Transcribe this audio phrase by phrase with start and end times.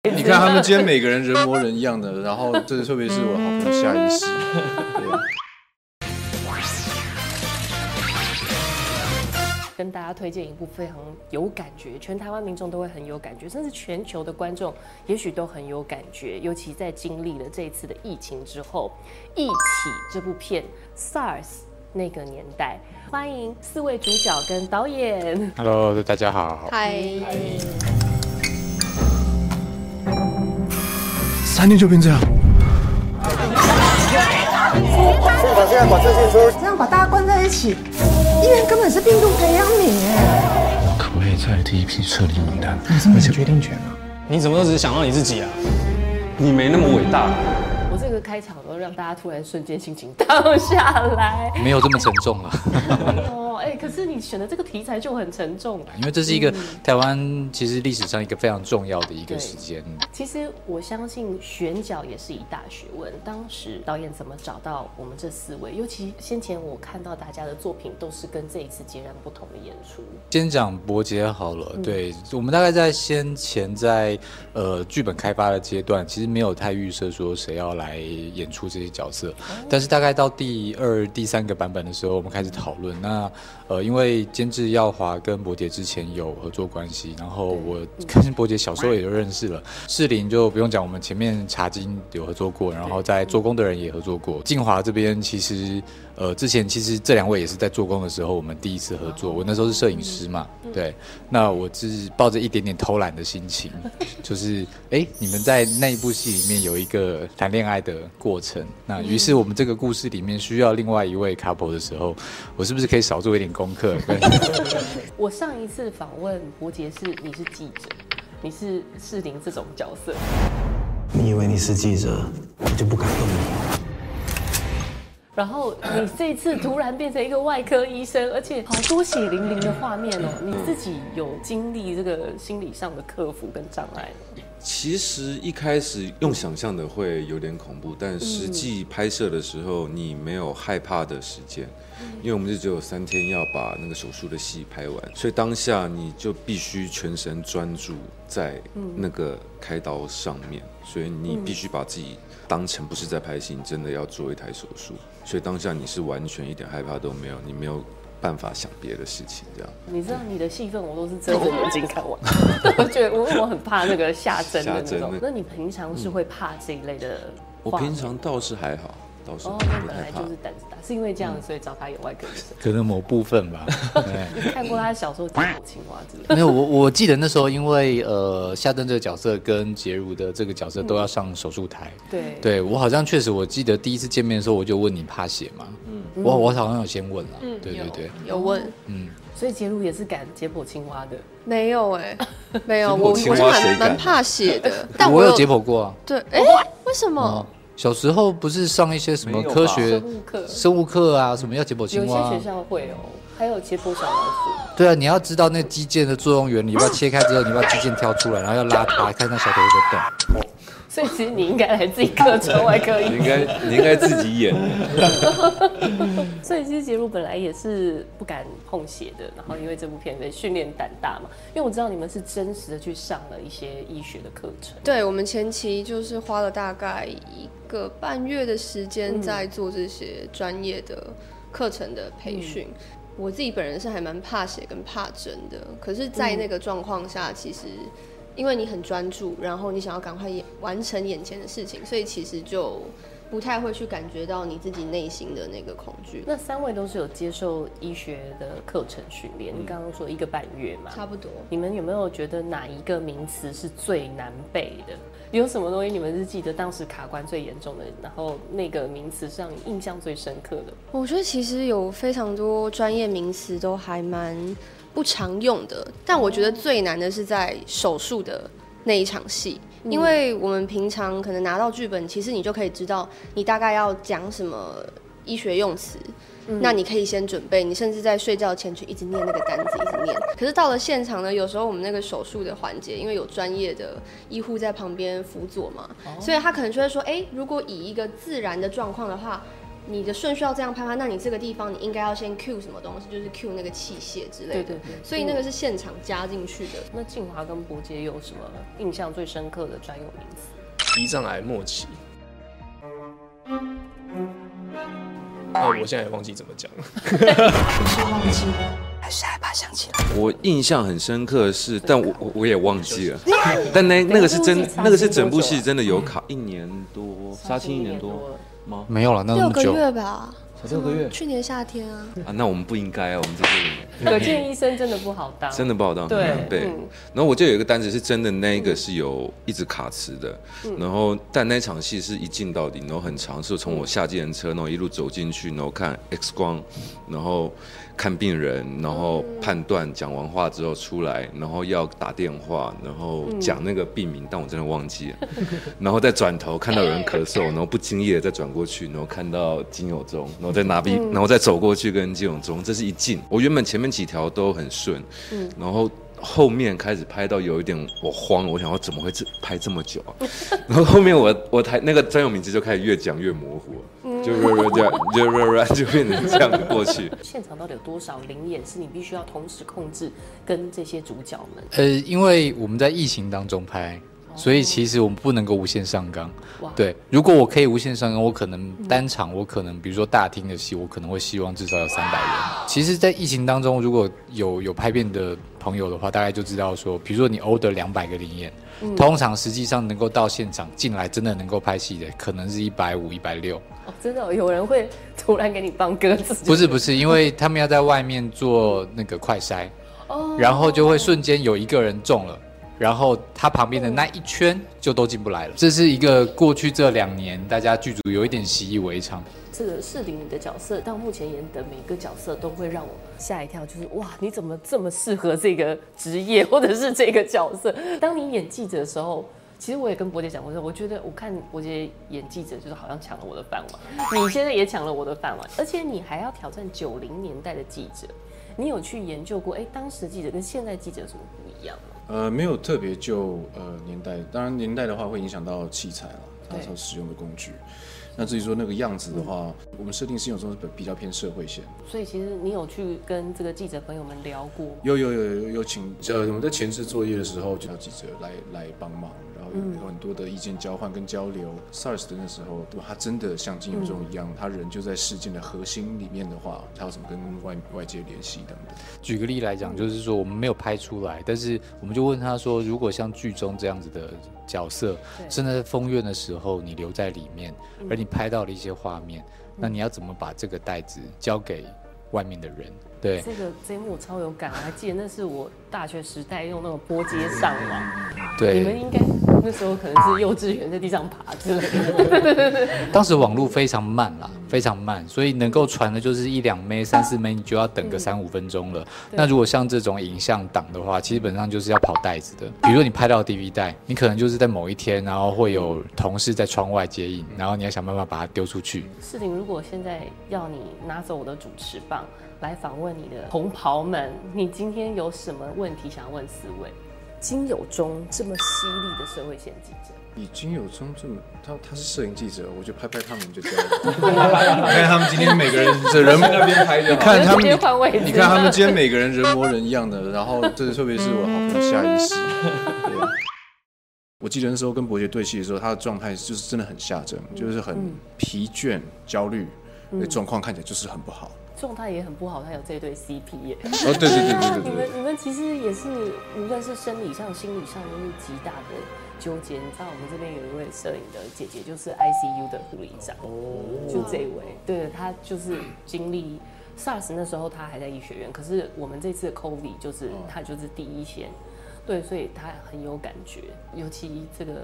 [0.16, 4.24] 你看他们今天每个人人模人样的，然后这特别是我的好朋友夏医师，
[9.76, 10.96] 跟大家推荐一部非常
[11.28, 14.72] 有感觉，全台湾民众都会很有感觉，甚至全球的观众
[15.06, 16.40] 也许都很有感觉。
[16.40, 18.90] 尤其在经历了这一次的疫情之后，
[19.38, 19.52] 《一起》
[20.14, 20.64] 这部片
[20.96, 21.44] SARS
[21.92, 22.80] 那个年代，
[23.10, 25.52] 欢迎四位主角跟导演。
[25.58, 26.68] Hello，大家好。
[26.70, 27.02] 嗨，
[31.60, 33.44] 三天就变这样，现
[35.54, 36.50] 场现在管制进出。
[36.58, 37.76] 这样把大家关在一起，
[38.42, 40.96] 医院根本是病毒培养皿哎！
[40.98, 42.78] 可不可以在第一批撤离名单？
[42.88, 43.92] 你是没有决定权啊！
[44.26, 45.48] 你怎么都只是想到你自己啊？
[46.38, 47.28] 你没那么伟大。
[47.92, 51.52] 我这个开场都让大家突然瞬间心情 荡下来。
[51.62, 52.50] 没有这么沉重了，
[53.28, 53.36] 哦，
[53.70, 55.80] 哎、可是你选的这个题材就很沉重。
[55.96, 56.52] 因为这是一个
[56.82, 59.84] 台湾其实历史上一个非常重要的一个时间。
[60.12, 63.12] 其实我相信选角也是一大学问。
[63.24, 65.74] 当时导演怎么找到我们这四位？
[65.76, 70.02] 尤其先前我看到大家的作品都是跟这一次截然不同的演出。
[70.30, 74.18] 先讲伯杰好了，嗯对我们大概在先前在
[74.52, 79.32] 呃剧本开发的阶段，其实没有太预设说谁要来演出这些角色，
[79.68, 83.00] 但是大概到第二、第三个版本的时候，我们开始讨论。
[83.00, 83.30] 那
[83.68, 94.42] 呃，因为监制耀华跟伯杰之前有合作关系，然后我跟 伯杰小时候也就认识了，士林就不用讲，我们前面茶金有合作过，然后在做工的人也合作过。
[94.42, 95.82] 静华这边其实
[96.20, 100.94] 呃之前其实这两位也是在做工的时候我们第一次合作，我那时候是摄影师嘛，对，
[101.30, 103.72] 那我是抱着一点点偷懒的心情，
[104.22, 112.14] 就是哎、诶你们在那一部戏里面有一个谈恋爱的过程，那于是我们这个故事里面需要另外一位 couple 的时候，
[112.54, 113.96] 我是不是可以少做一点功课？
[115.16, 117.88] 我上一次访问伯杰是你是记者，
[118.42, 120.14] 你是士林这种角色，
[121.14, 122.22] 你以为你是记者，
[122.58, 123.79] 我就不敢动你。
[125.34, 134.42] 然后你这次突然变成一个外科医生， 而且好多血淋淋的画面哦，你自己有经历这个心理上的克服跟障碍吗？
[134.62, 141.66] 其实一开始用想象的会有点恐怖，但实际拍摄的时候，你没有害怕的时间，
[142.22, 147.94] 因为我们就只有三天要把那个手术的戏拍完，所以当下你就必须全神专注
[148.28, 148.60] 在
[148.94, 154.92] 那个开刀上面，所以你必须把自己当成不是在拍戏，你真的要做一台手术，
[155.24, 157.82] 所以当下你是完全一点害怕都没有，你没有
[158.20, 159.70] 办法想别的事情，这样。
[159.86, 162.18] 你知道你的戏份我都是睁着眼睛看完，
[162.78, 165.30] 我觉得我我很怕那个下针的那种那。
[165.30, 167.20] 你平常是会怕这一类的？
[167.62, 168.94] 我平常倒是还好，
[169.26, 170.18] 倒是哦，不那本来就。
[170.28, 172.56] 是胆子大，是因为这样所以找他演外科医生。
[172.60, 173.66] 可能某部分吧。
[174.52, 176.34] 看过他小时候解剖青蛙之类的？
[176.34, 181.90] 没有，我我记得那时候，因为呃，夏登这个角色跟杰如的这个角色都要上手术台。
[182.10, 185.66] 对对我好像确实，我记得第一次见面的时候，我就问你怕血吗？
[185.90, 187.32] 嗯，我我好像有先问了。
[187.40, 191.16] 对对对，有问嗯，所以杰如也是敢解剖青蛙的。
[191.44, 192.16] 没有哎、
[192.66, 195.94] 没有，我我是蛮蛮怕血的， 但我有有解剖过啊。
[196.06, 196.40] 对，哎、
[196.84, 197.46] 为什么哦？，
[197.80, 202.30] 小时候不是上一些什么科学生物课生物课啊，什么要解剖有些青蛙啊？
[202.30, 203.08] 学校会哦，
[203.38, 204.76] 还有解剖小老鼠。
[204.76, 210.49] 对啊，你要知道那肌腱的作用原理，你把它切开之后，你把肌腱挑出来，然后要拉它，看那小腿会不会动。
[210.90, 214.52] 所以其实你应该来自己课程外科医 你应该你应该自己演。
[216.42, 224.76] 所以其实杰如本来也是不敢碰血的，然后因为这部片在训练胆大嘛，因为我知道你们是真实的去上了一些医学的课程。
[224.82, 231.06] 对我们前期就是花了大概一个半月的时间在做这些专业的
[231.52, 232.66] 课程的培训。
[233.16, 237.66] 我自己本人是还蛮怕血跟怕针的，可是，在那个状况下，其实
[238.36, 240.30] 因为你很专注，然后你想要赶快
[240.60, 242.80] 完成眼前的事情，所以其实就
[243.30, 246.24] 不太会去感觉到你自己内心的那个恐惧。
[246.26, 251.30] 那三位都是有接受医学的课程训练，你刚刚说一个半月嘛，差不多。
[251.48, 254.94] 你们有没有觉得哪一个名词是最难背的？
[255.30, 260.72] 有什么东西你们是记得当时卡关最严重的，然后那个名词是让你印象最深刻的？
[260.90, 264.36] 我觉得其实有非常多专业名词都还蛮
[264.94, 268.50] 不常用的，但我觉得最难的是在手术的
[268.84, 274.76] 那一场戏，因为我们平常可能拿到剧本，其实你就可以知道你大概要讲什么
[275.24, 275.98] 医学用词。
[276.60, 280.16] 那你可以先准备，你甚至在睡觉前去一直念那个单子，一直念。
[280.36, 285.88] 可是到了现场呢，有时候我们那个手术的环节，因为有专业的医护在旁边辅佐嘛，
[286.20, 289.44] 所以他可能就会说，哎、如果以一个自然的状况的话，
[289.90, 294.62] 你的顺序要这样拍拍，那你这个地方你应该要先 cue 什么东西，就是 cue 那个器械之类的。
[294.62, 296.78] 对对对所以那个是现场加进去的。
[296.92, 298.38] 那静华跟伯杰有什么
[298.78, 301.00] 印象最深刻的专有名词？
[301.00, 301.88] 胰脏癌末期。
[305.52, 306.84] 那我现在也忘记怎么讲了。
[307.88, 308.44] 是忘记
[309.00, 310.04] 还是害怕想起来？
[310.14, 313.18] 我印象很深刻的是，但我我我也忘记了，
[313.74, 318.38] 但那那个是真，那个是整部戏真的有卡一年多，杀青一年多
[318.70, 318.84] 吗？
[318.88, 319.74] 没有了，那六个久。
[319.74, 320.30] 月吧，
[320.62, 321.08] 才六个月。
[321.08, 322.06] 去年夏天啊。
[322.26, 326.08] 啊，那我们不应该啊，我们这些可见医生真的不好当，真的不好当。
[326.08, 326.34] 对。
[326.48, 326.60] 对。
[326.64, 326.88] 嗯。
[327.14, 330.76] 然后我就有一个单子是真的，那一个是有一直卡词的，嗯。
[330.78, 336.62] 然后但那场戏是一进到底，然后很长，是从我下计程车，然后一路走进去，然后看 X 光，
[337.08, 337.52] 然后
[337.96, 345.28] 看病人，然后判断，讲完话之后出来，然后要打电话，然后讲那个病名，但我真的忘记了，
[345.78, 353.20] 然后再转头看到有人咳嗽，然后不经意的再转过去，然后看到金友中，然后再拿笔，然后再走过去跟金永中，这是一进。
[353.28, 355.02] 我原本前面几条都很顺，
[355.32, 355.90] 嗯然后。
[356.22, 360.12] 后面开始拍到有一点我慌了，我想我怎么会这拍这么久啊？
[360.68, 367.10] 然后后面我我台那个专有名字就开始越讲越模糊了，就这样就就就变成这样子过去。
[367.24, 370.12] 现场到底有多少灵眼是你必须要同时控制
[370.44, 371.64] 跟这些主角们？
[371.70, 373.98] 呃，因为我们在疫情当中拍，
[374.36, 376.30] 所以其实我们不能够无限上纲。
[376.76, 382.30] 对，如果我可以无限上纲，我可能单场，我可能比如说大厅的戏，我可能会希望至少有三百人。
[382.66, 388.52] 其实，在疫情当中，如果有有拍片的朋友的话，大概就知道说，比如说你 order 两百个灵眼，
[388.96, 393.56] 通常实际上能够到现场进来，真的能够拍戏的，可能是一百五、一百六。
[393.86, 396.44] 哦，真的哦、有人会突然给你放鸽子？
[396.44, 399.66] 不是不是，因为他们要在外面做那个快筛，
[400.08, 402.38] 哦然后就会瞬间有一个人中了，
[402.80, 405.54] 然后他旁边的那一圈就都进不来了。
[405.54, 409.22] 这是一个过去这两年大家剧组有一点习以为常。
[409.52, 417.70] 这个适龄的角色到目前演的每个角色都会让我吓一跳，就是哇，你怎么这么适合这个职业或者是这个角色？
[418.00, 419.26] 当你演记者的时候。
[419.58, 424.24] 其实我也跟伯杰讲过，说我觉得我看伯杰演记者，就是好像抢了我的饭碗。
[424.24, 428.08] 你现在也抢了我的饭碗，而且你还要挑战九零年代的记者。
[428.56, 431.99] 你有去研究过，哎，当时记者跟现在记者有什么不一样吗？
[432.10, 437.52] 呃，没有特别就呃年代，当然年代的话会影响到器材了，它对所使用的工具。
[438.16, 441.64] 那至于说那个样子的话，我们设定是有时候是比较偏社会线。
[441.88, 451.54] 所以其实你有去跟这个记者朋友们聊过，有有有有有请呃我们在前置作业的时候，就要记者来来帮忙，然后有有很多的意见交换跟交流。
[451.72, 458.76] SARS 的那时候，如果他真的像金永中一样，他人就在事件的核心里面的话，他要怎么跟外外界联系等等。
[459.00, 464.12] 举个例来讲，就是说我们没有拍出来，但是我们就问他说，如果像剧中这样子的
[464.50, 465.28] 角色，对。
[465.28, 467.54] 真的在封院的时候你留在里面，
[467.88, 469.24] 而你拍到了一些画面，
[469.56, 471.64] 那你要怎么把这个袋子交给
[472.10, 472.72] 外面的人？
[473.00, 478.58] 对，这个这一幕我超有感，我还记得那是我大学时代用那个拨接上网，对。
[478.58, 478.98] 你们应该
[479.42, 482.68] 那时候可能是幼稚园在地上爬之类的。
[482.92, 488.86] 当时网络非常慢啦，非常慢，所以能够传的就是一两枚、三四枚，你就要等个三五分钟了。
[489.10, 492.46] 那如果像这种影像档的话，基本上就是要跑袋子的。
[492.62, 498.84] 比如说你拍到 DV 带，你可能就是在某一天，然后会有同事在窗外接应，然后你要想办法把它丢出去。
[499.00, 502.04] 世林，如果现在要你拿走我的主持棒
[502.40, 506.70] 来访问你的同袍们，你今天有什么问题想要问四位？
[507.20, 513.66] 金友中这么犀利的社会线记者，以金友中这么，他他是摄影记者，我就拍拍他们就这样。
[513.84, 522.14] 你看他们今天每个人这人那边拍的，你看他们你看他们今天每个人人模人样的，然后这特别是我好朋友夏医师，
[524.24, 529.46] 我记得那时候跟伯爵对戏的时候，他的状态就是真的很下降，就是很疲倦、焦虑，
[529.90, 531.30] 那状况看起来就是很不好。
[531.60, 533.56] 状态也很不好，他有这对 CP 耶。
[533.62, 538.74] 哦，对对对对对 你们你们其实也是，无论是生理上、心理上，都是极大的
[539.18, 539.56] 纠结。
[539.56, 543.14] 你知道我们这边有一位摄影的姐姐，就是 ICU 的护理长，
[543.86, 546.40] 就这位，对，她就是经历
[546.78, 551.28] SARS 那时候，她还在医学院，可是我们这次的 COVID 就是她就是第一线，
[551.86, 553.42] 对，所以她很有感觉，
[553.74, 554.62] 尤其这个。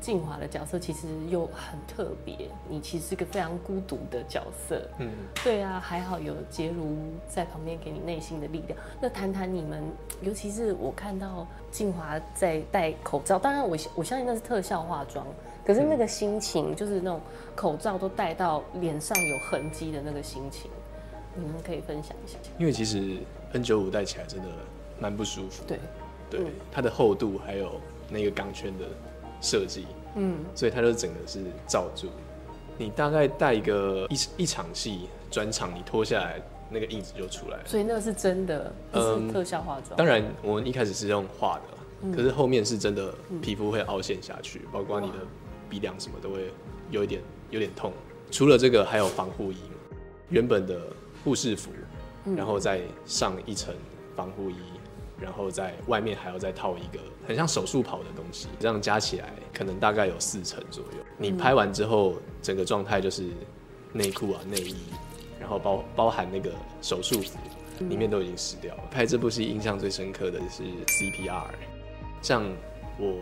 [0.00, 5.10] 静华的角色其实又很特别，你其实是个非常孤独的角色，嗯，
[5.42, 8.78] 对啊，还好有杰如在旁边给你内心的力量。
[9.00, 9.82] 那谈谈你们，
[10.22, 15.26] 尤其是我看到静华在戴口罩，当然我我相信那是特效化妆，
[15.64, 17.20] 可是那个心情，就是那种
[17.54, 20.70] 口罩都戴到脸上有痕迹的那个心情，
[21.34, 22.38] 你们可以分享一下。
[22.58, 23.18] 因为其实
[23.52, 24.48] N 九五戴起来真的
[25.00, 25.64] 蛮不舒服。
[25.66, 25.80] 对，
[26.30, 28.84] 对嗯，它的厚度还有那个钢圈的
[29.40, 32.08] 设计，嗯，所以它就整个是罩住。
[32.78, 36.40] 你大概带一个一一场戏专场，你脱下来
[36.70, 37.62] 那个印子就出来了。
[37.66, 39.96] 所以那个是真的，不是嗯特效化妆。
[39.96, 45.14] 当然，我们一开始是用画的，可是后面是真的皮肤会凹陷下去，包括你的
[45.70, 46.52] 鼻梁什么都会
[46.90, 47.92] 有一点有点痛。
[48.30, 49.56] 除了这个，还有防护衣，
[50.28, 50.80] 原本的
[51.24, 51.70] 护士服，
[52.36, 53.74] 然后再上一层
[54.14, 54.56] 防护衣，
[55.18, 60.98] 然后在外面还要再套一个很像手术袍的东西，这样加起来可能大概有四成左右。
[61.16, 63.30] 你拍完之后，整个状态就是
[63.92, 64.76] 内裤啊、内衣，
[65.40, 66.50] 然后包包含那个
[66.82, 67.38] 手术服，
[67.88, 68.82] 里面都已经湿掉了。
[68.90, 71.46] 拍这部戏印象最深刻的是 CPR，
[72.20, 72.44] 像
[72.98, 73.16] 我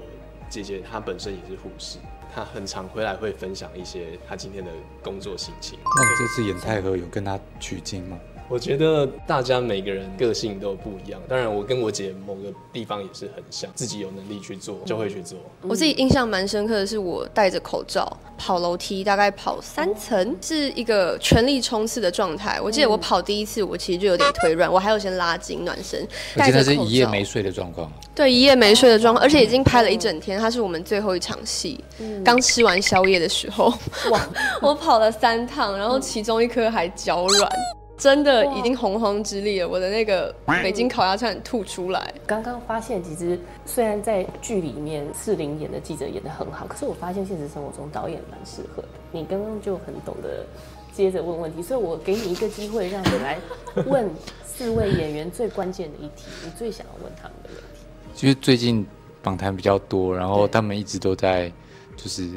[0.48, 1.98] 姐姐她本身也是护士，
[2.34, 4.70] 她很常回来会分享一些她今天的
[5.02, 5.78] 工作心情。
[5.96, 8.18] 那你这次演太和有跟他取经吗？
[8.48, 15.38] 我觉得大家每个人个性都不一样，当然我跟我姐某个地方也是很像，自己有能力去做就会去做。
[15.62, 22.60] 我自己印象蛮深刻的是，我戴着口罩跑楼梯，大概跑三层，是一个全力冲刺的状态。
[22.60, 27.90] 我记得我跑第一次，我其实就有点腿软，我还有先拉筋暖身，我记得是一夜没睡的状况。
[28.14, 31.82] 对，一夜没睡的状况，而且已经拍了一整天，它是我们最后一场戏。
[32.22, 33.72] 刚吃完宵夜的时候，
[34.10, 34.28] 哇，
[34.60, 37.50] 我跑了三趟，然后其中一颗还脚软，
[37.96, 39.68] 真的已经洪荒之力了。
[39.68, 42.12] 我的那个北京烤鸭差点吐出来。
[42.26, 48.88] 刚刚发现，其实虽然在剧里面四零演的记者演的很好，可是我发现现实生活中导演蛮适合的。
[49.12, 50.44] 你刚刚就很懂得
[50.92, 53.38] 接着问问题，所以我给你一个机会，让你来
[53.86, 54.10] 问
[54.44, 57.80] 四位演员最关键的一题，你最想要问他们的问题。
[58.14, 58.84] 其实最近
[59.22, 61.50] 访谈比较多，然后他们一直都在
[61.96, 62.28] 就是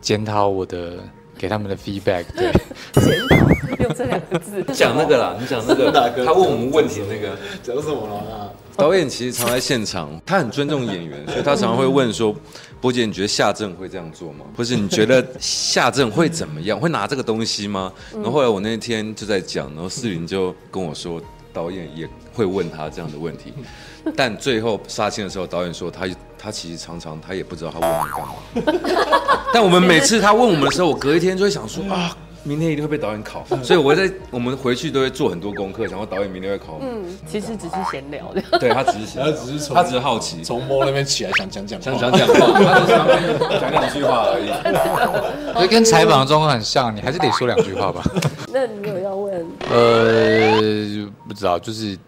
[0.00, 0.98] 检讨我的
[1.38, 2.24] 给他们的 feedback。
[2.34, 2.52] 对，
[2.92, 5.90] 检讨用这两个字讲那个啦，你讲那个，
[6.24, 8.52] 他问我们问题那个讲什么了？
[8.76, 12.34] 导演其实常在现场，他很尊重演员，所以他常常会问说
[12.78, 14.44] ：“波姐，你觉得夏正会这样做吗？
[14.54, 16.78] 或是你觉得夏正会怎么样？
[16.78, 21.18] 会拿这个东西吗？”然后后来我那天就在讲，然后四林就跟我说，
[21.54, 23.54] 导演也会问他这样的问题，
[24.14, 26.06] 但最后杀青的时候，导演说他
[26.38, 29.15] 他其实常常他也不知道他问我们干嘛。
[29.54, 32.16] 但我们每次他问我们的时候，我隔一天就会想说啊。
[32.48, 36.88] 明天一定会被导演考，所以我在我们回去都会做很多功课，想说导演明天会考我们。
[37.02, 38.40] 嗯，其实只是闲聊的。
[38.60, 42.92] 对他只是想他只是从他只是好奇，从摸那边起来想讲讲话，想讲讲话，他只是
[43.50, 44.46] 想讲两句话而已。
[45.58, 48.00] 所以跟采访的状况很像，你还是得说两句话吧。
[48.52, 49.44] 那你有要问？
[49.68, 50.60] 呃，
[51.26, 51.98] 不知道，就是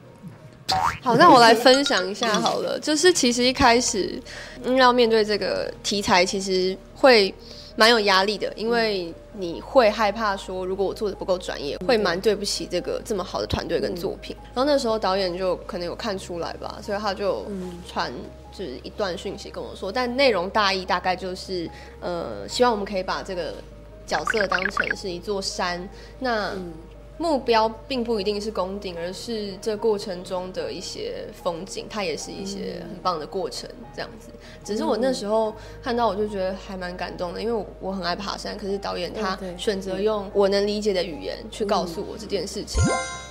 [1.02, 2.78] 好，那我来分享一下好了。
[2.78, 4.20] 就是其实一开始，
[4.64, 7.34] 嗯，要面对这个题材，其实会
[7.75, 14.37] 蛮有压力的，因为你会害怕说，如果我做的不够专业，会蛮对不起这个这么好的团队跟作品。
[14.54, 17.46] 然后那时候导演就可能有看出来吧，所以他就
[17.90, 18.12] 传
[18.52, 21.70] 就是一段讯息跟我说，但内容大意大概就是，
[22.00, 23.54] 呃，希望我们可以把这个
[24.06, 26.52] 角色当成是一座山，那。
[27.18, 34.30] 目标并不一定是攻顶，而是这过程中的一些风景，它也是一些很棒的过程，这样子。
[34.64, 42.82] 只是我那时候看到，我就觉得还蛮感动的，因为我我很爱爬山，可是导演他选择用我能理解的语言去告诉我这件事情。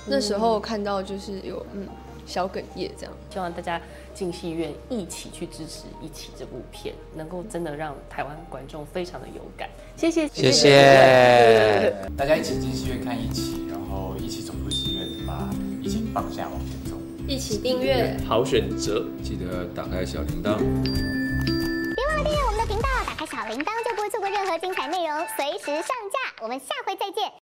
[0.06, 1.86] 那时候看到就是有嗯
[2.26, 3.12] 小哽咽这样。
[3.30, 3.80] 希望大家
[4.14, 9.68] 进戏院一起去支持《一起》这部片，能够真的让台湾观众非常的有感。
[9.96, 15.48] 谢谢，谢谢大家一起进戏院看一起，然后一起走出戏院，把
[15.82, 16.96] 疫情放下往前走。
[17.26, 18.16] 一起订阅。
[18.26, 19.04] 好选择。
[19.22, 20.56] 记得打开小铃铛。
[20.56, 26.42] 别忘了订阅我们的频道，打开小铃铛就不会错过任何精彩内容，随时上架。
[26.42, 27.37] 我们下回再见。